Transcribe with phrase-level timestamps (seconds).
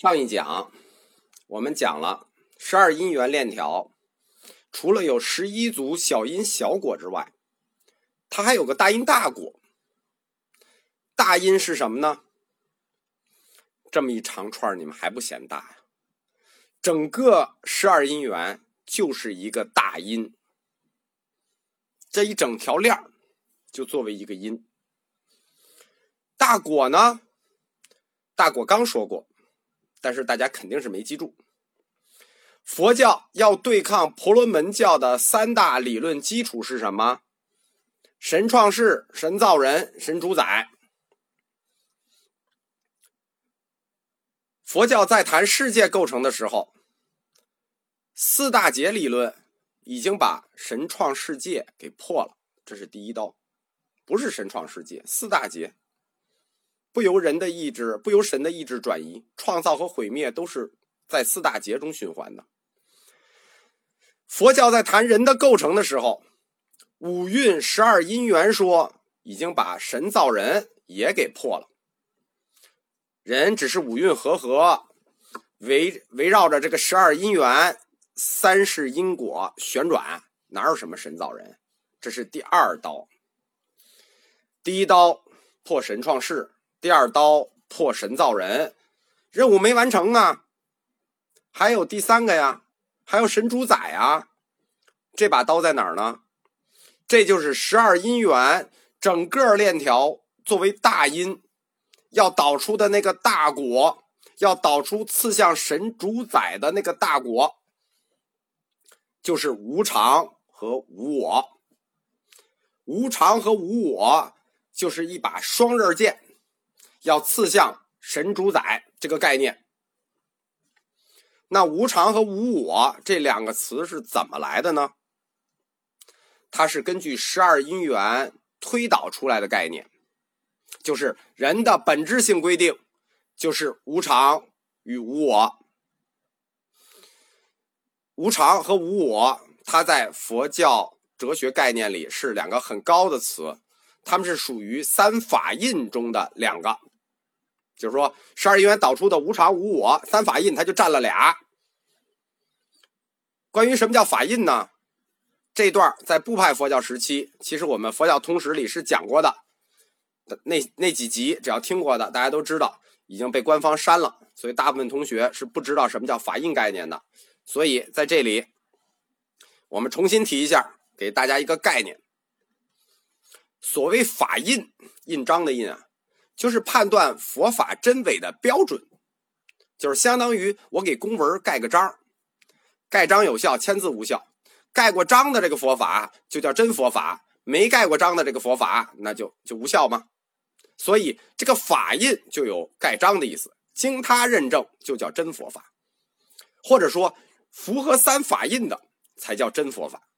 [0.00, 0.72] 上一讲
[1.46, 3.92] 我们讲了十二因缘链条，
[4.72, 7.34] 除了有十一组小因小果之外，
[8.30, 9.60] 它还有个大因大果。
[11.14, 12.22] 大因是什么呢？
[13.92, 15.76] 这么一长串，你们还不嫌大呀？
[16.80, 20.34] 整个十二因缘就是一个大因，
[22.08, 23.04] 这一整条链
[23.70, 24.66] 就作为一个因。
[26.38, 27.20] 大果呢？
[28.34, 29.26] 大果刚说过。
[30.00, 31.36] 但是大家肯定是没记住，
[32.62, 37.22] 佛教要对抗婆罗门教的三大理论基础是什么？
[38.18, 40.68] 神创世、神造人、神主宰。
[44.62, 46.74] 佛教在谈世界构成的时候，
[48.14, 49.34] 四大劫理论
[49.84, 53.34] 已经把神创世界给破了，这是第一刀，
[54.04, 55.74] 不是神创世界，四大劫。
[56.92, 60.72] 不由人的意志，不由神的意志转移，创造和毁灭都是
[61.08, 62.46] 在四大劫中循环的。
[64.26, 66.22] 佛教在谈人的构成的时候，
[66.98, 71.68] 五蕴十二因缘说已经把神造人也给破了。
[73.22, 74.86] 人只是五蕴和合，
[75.58, 77.78] 围围绕着这个十二因缘、
[78.14, 81.58] 三世因果旋转，哪有什么神造人？
[82.00, 83.08] 这是第二刀。
[84.62, 85.24] 第一刀
[85.62, 86.50] 破神创世。
[86.80, 88.74] 第二刀破神造人，
[89.30, 90.44] 任务没完成啊！
[91.50, 92.62] 还有第三个呀，
[93.04, 94.28] 还有神主宰啊！
[95.14, 96.20] 这把刀在哪儿呢？
[97.06, 101.42] 这就是十二因缘整个链条作为大因，
[102.10, 104.04] 要导出的那个大果，
[104.38, 107.56] 要导出刺向神主宰的那个大果，
[109.22, 111.60] 就是无常和无我。
[112.84, 114.32] 无常和无我
[114.72, 116.20] 就是一把双刃剑。
[117.02, 119.64] 要刺向神主宰这个概念，
[121.48, 124.92] 那无常和无我这两个词是怎么来的呢？
[126.50, 129.88] 它是根据十二因缘推导出来的概念，
[130.82, 132.78] 就是人的本质性规定
[133.36, 134.44] 就是无常
[134.82, 135.58] 与无我。
[138.16, 143.58] 无常和无我，它在佛教哲学概念里是两个很高的词，
[144.04, 146.78] 它们是属于三法印中的两个。
[147.80, 151.38] 就是说，十二因缘导出的无常、无我三法印，它就占了俩。
[153.50, 154.68] 关于什么叫法印呢？
[155.54, 159.38] 这段在部派佛教时期，其实我们佛教通史里是讲过的。
[160.44, 167.02] 那那几集，只要听过的，大家都知道，已经被官方删了，所以大部分同学是不知道什么叫法印概念的。
[167.46, 168.46] 所以在这里，
[169.70, 171.98] 我们重新提一下，给大家一个概念。
[173.60, 174.70] 所谓法印，
[175.06, 175.86] 印章的印啊。
[176.40, 178.86] 就是判断佛法真伪的标准，
[179.76, 181.98] 就是相当于我给公文盖个章，
[182.88, 184.26] 盖章有效，签字无效。
[184.72, 190.06] 盖过章的这个佛法就叫真佛法，没盖过章的这个佛法那就就无效吗？
[190.78, 195.74] 所以这个法印就有盖章的意思，经他认证就叫真佛法，
[196.62, 197.14] 或者说
[197.52, 198.80] 符合三法印的
[199.14, 200.08] 才叫真佛法。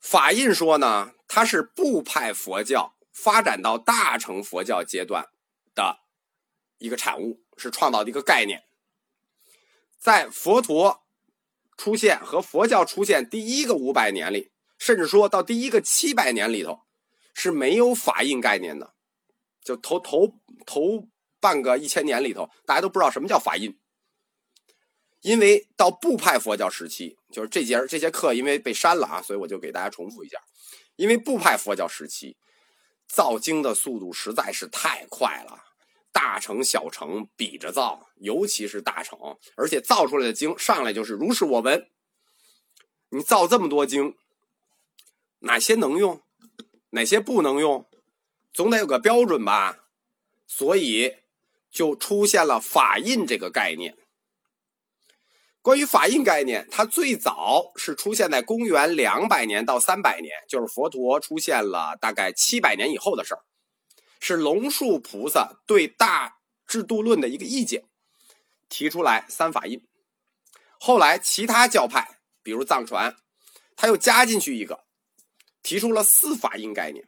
[0.00, 2.94] 法印说呢，它是部派佛教。
[3.12, 5.28] 发展到大乘佛教阶段
[5.74, 6.00] 的
[6.78, 8.64] 一个产物，是创造的一个概念。
[9.98, 11.04] 在佛陀
[11.76, 16.80] 出现和佛教出现第一个五百年里，甚至说到第一个七百年里头，
[17.34, 18.94] 是没有法印概念的。
[19.62, 21.08] 就头头头
[21.38, 23.78] 半个一千年里头，大家都不知道什么叫法印。
[25.20, 30.38] 因为到部派佛教时期，就是这节这些课因为被删了啊，所以我就给大家重复一下。
[30.96, 32.36] 因为部派佛教时期。
[33.06, 35.64] 造经的速度实在是太快了，
[36.12, 39.18] 大成小成比着造，尤其是大成，
[39.56, 41.88] 而且造出来的经上来就是如是我闻。
[43.10, 44.16] 你造这么多经，
[45.40, 46.22] 哪些能用，
[46.90, 47.86] 哪些不能用，
[48.52, 49.84] 总得有个标准吧？
[50.46, 51.16] 所以
[51.70, 53.96] 就出现了法印这个概念。
[55.62, 63.44] 关于法印概念，它最早是出现在公元两百年到三百年，就是佛陀出现了大概七百年以后的事儿，
[64.18, 67.84] 是龙树菩萨对大制度论的一个意见，
[68.68, 69.86] 提出来三法印。
[70.80, 73.16] 后来其他教派，比如藏传，
[73.76, 74.82] 他又加进去一个，
[75.62, 77.06] 提出了四法印概念。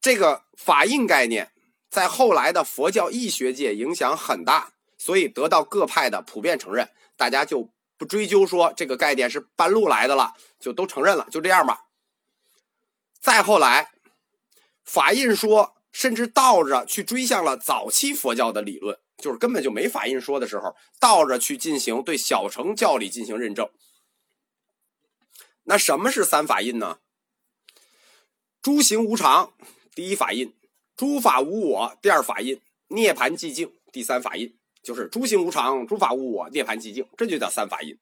[0.00, 1.52] 这个法印概念
[1.90, 4.73] 在后来的佛教义学界影响很大。
[5.04, 11.88] 所以得到各派的普遍承认，大家就不追究说这个概念是半路来的了，就都承认了，就这样吧。
[13.20, 13.90] 再后来，
[14.82, 23.68] 法印说甚至倒着去追向了早期佛教的理论，就是根本就没法印说的时候，倒着去进行对小乘教理进行认证。
[25.64, 27.00] 那什么是三法印呢？
[28.62, 29.52] 诸行无常，
[29.94, 30.54] 第一法印；
[30.96, 32.56] 诸法无我，第二法印；
[32.88, 34.56] 涅盘寂静，第三法印。
[34.84, 37.98] 就是诸行无常，诸法无我，涅盘寂静，这就叫三法印。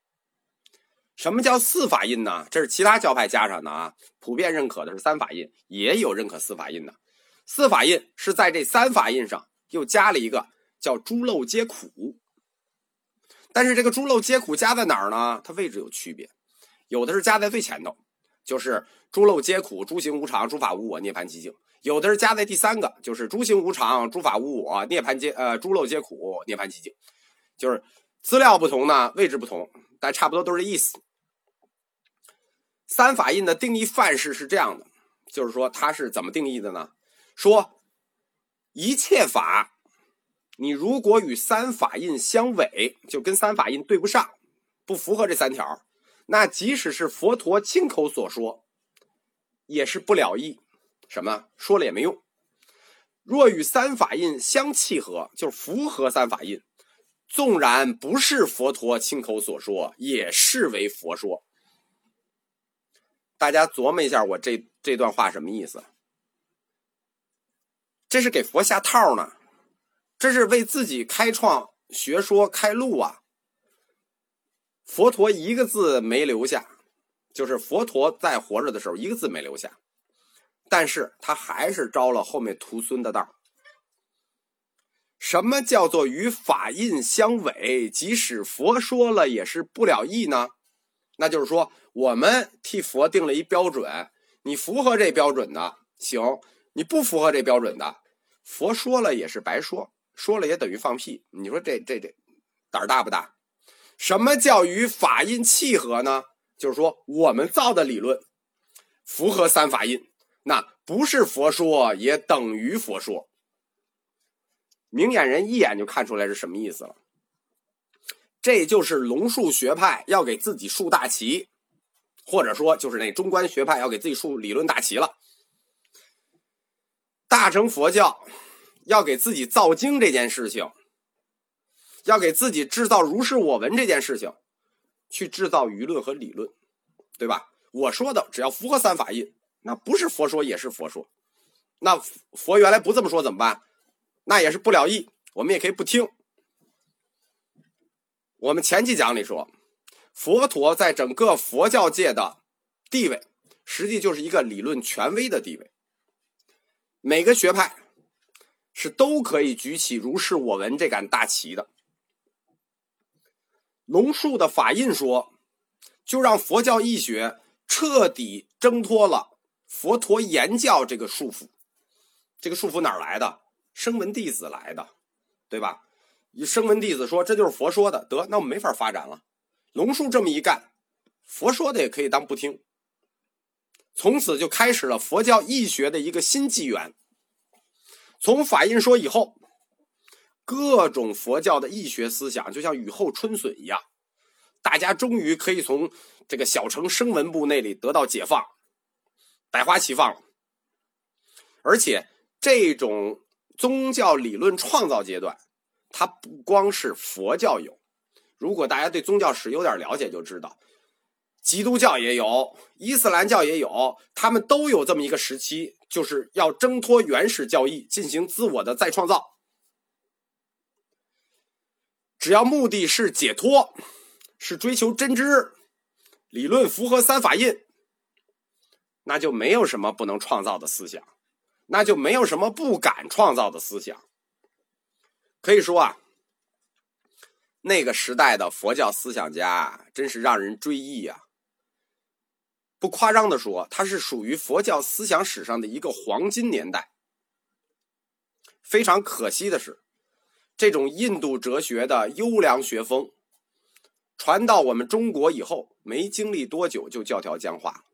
[1.15, 2.47] 什么叫四法印呢？
[2.51, 6.95] 这是其他教派加上的啊，普遍认可的是三法印，也有认可四法印的。
[7.47, 10.49] 四法印是在这三法印上又加了一个
[10.81, 12.19] 叫“诸漏皆苦”，
[13.53, 15.41] 但是这个“诸漏皆苦”加在哪儿呢？
[15.45, 16.31] 它位置有区别，
[16.89, 17.97] 有的是加在最前头，
[18.45, 21.53] 就是“诸漏皆苦，诸行无常，诸法无我，涅槃寂静”；
[21.83, 26.93] 有的是加在第三个，就是“诸行无常，诸法无我，涅槃皆呃诸漏皆苦，涅槃寂静”。
[27.57, 27.83] 就是
[28.21, 31.01] 资料不同呢，位置不同，但差不多都是这意思。
[32.87, 34.87] 三法印的定义范式是这样的，
[35.27, 36.91] 就是说它是怎么定义的呢？
[37.35, 37.81] 说
[38.73, 39.73] 一切法，
[40.57, 44.33] 你如果与三法印相违，就跟三法印对不上，
[44.85, 45.83] 不符合这三条，
[46.33, 48.65] 那即使是佛陀亲口所说，
[49.67, 50.59] 也是不了义。
[51.07, 52.23] 什么说了也没用。
[53.23, 56.63] 若与三法印相契合，就是符合三法印，
[57.29, 61.45] 纵然不是佛陀亲口所说，也视为佛说。
[63.37, 65.85] 大家琢磨一下，我这这段话什么意思？
[68.09, 69.37] 这是给佛下套呢，
[70.19, 73.22] 这是为自己开创学说开路啊！
[74.85, 76.67] 佛陀一个字没留下，
[77.35, 79.79] 就是佛陀在活着的时候一个字没留下，
[80.69, 83.35] 但是他还是招了后面徒孙的道。
[85.19, 87.89] 什么叫做与法印相违？
[87.89, 90.49] 即使佛说了也是不了义呢？
[91.19, 94.11] 那就是说，我们替佛定了一标准，
[94.43, 96.41] 你符合这标准的行，
[96.73, 97.99] 你不符合这标准的。
[98.43, 101.25] 佛说了也是白说，说了也等于放屁。
[101.31, 102.13] 你说这这这
[102.71, 103.32] 胆儿大不大？
[104.03, 106.25] 什么叫与法印契合呢？
[106.59, 108.19] 就是说我们造的理论
[109.05, 110.11] 符合三法印，
[110.43, 113.29] 那不是佛说也等于佛说。
[114.91, 116.97] 明眼人一眼就看出来是什么意思了。
[118.41, 121.49] 这就是龙树学派要给自己树大旗，
[122.27, 125.15] 或者说就是那中观学派要给自己树理论大旗了。
[127.29, 128.27] 大乘佛教
[128.87, 130.73] 要给自己造经这件事情，
[132.05, 134.33] 要给自己制造如是我闻这件事情，
[135.09, 136.49] 去制造舆论和理论，
[137.19, 137.51] 对吧？
[137.73, 139.33] 我说的只要符合三法印，
[139.63, 141.09] 那不是佛说也是佛说。
[141.79, 141.99] 那
[142.33, 143.63] 佛原来不这么说怎么办？
[144.25, 146.09] 那也是不了义，我们也可以不听。
[148.37, 149.51] 我们前期讲里说，
[150.13, 152.39] 佛陀在整个佛教界的
[152.91, 153.23] 地位，
[153.65, 155.71] 实际就是一个理论权威的地位。
[157.01, 157.75] 每个学派
[158.73, 161.69] 是都可以举起如是我闻这杆大旗的。
[163.93, 165.35] 龙树的法印说，
[166.03, 169.37] 就让佛教义学彻底挣脱了
[169.67, 171.51] 佛陀言教这个束缚。
[172.41, 173.41] 这个束缚哪儿来的？
[173.75, 174.89] 声闻弟子来的，
[175.51, 175.83] 对吧？
[176.47, 179.25] 声闻弟子说这就是佛说的，得那我们没法发展了。
[179.75, 180.73] 龙树这么一干，
[181.23, 182.63] 佛说的也可以当不听。
[183.95, 186.95] 从此就开始了佛教义学的一个新纪元。
[188.19, 189.35] 从法印说以后，
[190.47, 193.81] 各种佛教的义学思想就像雨后春笋一样，
[194.63, 195.91] 大家终于可以从
[196.29, 198.43] 这个小城声闻部那里得到解放，
[199.51, 200.23] 百花齐放。
[201.63, 202.09] 而且
[202.41, 203.21] 这种
[203.59, 205.37] 宗教理论创造阶段，
[205.91, 207.79] 它不光是佛教有，
[208.39, 210.59] 如果大家对宗教史有点了解，就知道。
[211.41, 219.37] 基督教也有，伊斯兰教也有，他们都有这么一个时期，就是要挣脱原始教义，进行自我的再创造。
[222.17, 223.75] 只要目的是解脱，
[224.45, 225.53] 是追求真知，
[226.29, 227.65] 理论符合三法印，
[229.05, 231.01] 那就没有什么不能创造的思想，
[231.67, 234.05] 那就没有什么不敢创造的思想。
[235.41, 235.97] 可以说啊，
[237.61, 241.21] 那个时代的佛教思想家真是让人追忆啊。
[242.81, 246.91] 不夸张的说，它是属于佛教思想史上的一个黄金年代。
[248.61, 249.85] 非常可惜的是，
[250.57, 253.13] 这种印度哲学的优良学风
[254.25, 257.85] 传到我们中国以后，没经历多久就教条僵化，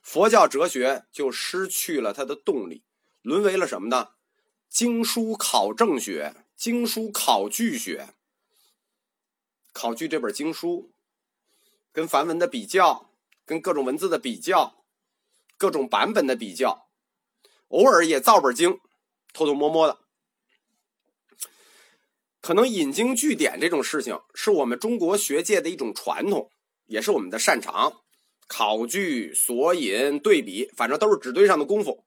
[0.00, 2.82] 佛教哲学就失去了它的动力，
[3.20, 4.12] 沦为了什么呢？
[4.70, 8.14] 经书考证学、经书考据学。
[9.74, 10.92] 考据这本经书
[11.92, 13.10] 跟梵文的比较。
[13.44, 14.82] 跟各种文字的比较，
[15.58, 16.88] 各种版本的比较，
[17.68, 18.80] 偶尔也造本经，
[19.34, 19.98] 偷偷摸摸的。
[22.40, 26.50] 可能引经据典这种事情，是我们中国学界的一种传统，
[26.86, 28.00] 也是我们的擅长。
[28.46, 32.06] 考据、索引、对比，反正都是纸堆上的功夫。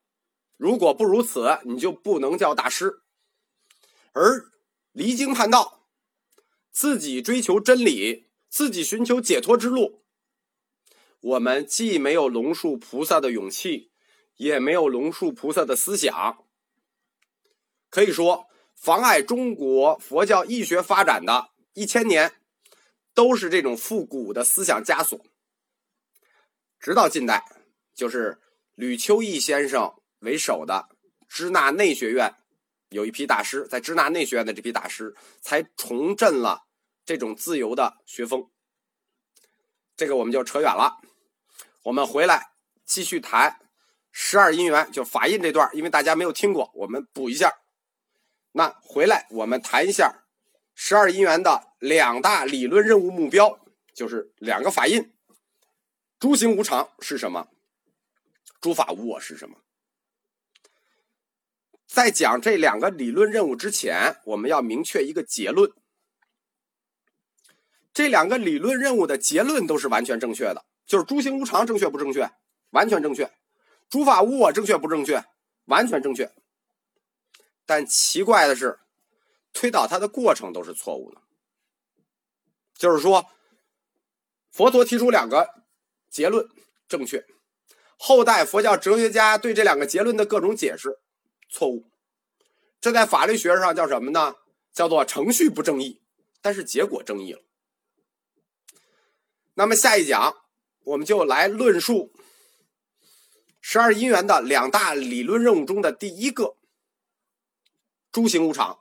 [0.58, 3.02] 如果不如此，你就不能叫大师。
[4.14, 4.50] 而
[4.92, 5.88] 离经叛道，
[6.72, 10.04] 自己追求真理，自己寻求解脱之路，
[11.20, 13.92] 我们既没有龙树菩萨的勇气，
[14.38, 16.46] 也没有龙树菩萨的思想。
[17.90, 18.48] 可以说，
[18.82, 22.34] 妨碍中国佛教义学发展的一千年，
[23.14, 25.24] 都是这种复古的思想枷锁。
[26.80, 27.46] 直到近代，
[27.94, 28.42] 就是
[28.74, 30.90] 吕秋义先生为首的
[31.30, 32.34] 支那内学院
[32.90, 36.64] 有一批大师，在支那内学院的这批大师才重振了
[37.06, 38.50] 这种自由的学风。
[39.96, 40.98] 这个我们就扯远了，
[41.84, 43.60] 我们回来继续谈
[44.12, 47.61] 十二因缘，就法印这段，因为大家没有听过，我们补一下。
[48.54, 50.26] 那回来我们谈一下
[50.76, 53.60] 十二因缘的两大理论任务目标，
[53.94, 55.14] 就是两个法印。
[56.20, 57.48] 诸行无常是什么？
[58.60, 59.58] 诸法无我是什么？
[61.88, 65.72] 在讲这两个理论任务之前，我们要明确一个结论：
[67.94, 72.30] 这两个理论任务的结论都是完全正确的，就是诸行无常正确不正确？
[72.70, 73.32] 完全正确。
[73.90, 75.24] 诸法无我正确不正确？
[75.66, 76.32] 完全正确。
[77.72, 78.82] 但奇怪的是，
[79.54, 81.22] 推导它的过程都是错误的。
[82.76, 83.28] 就是说，
[84.52, 85.48] 佛陀提出两个。
[86.10, 86.46] 结论
[86.90, 87.26] 正确，
[87.96, 91.00] 后代佛教哲学家对这两个结论的各种解释
[91.50, 91.90] 错误，
[92.82, 94.36] 这在法律学上叫什么呢？
[94.74, 96.02] 叫做程序不正义，
[96.42, 97.42] 但是结果正义了。
[99.54, 100.36] 那么下一讲
[100.84, 102.12] 我们就来论述
[103.62, 106.58] 十二因缘的两大理论任务中的第一个：
[108.12, 108.81] 诸行无常。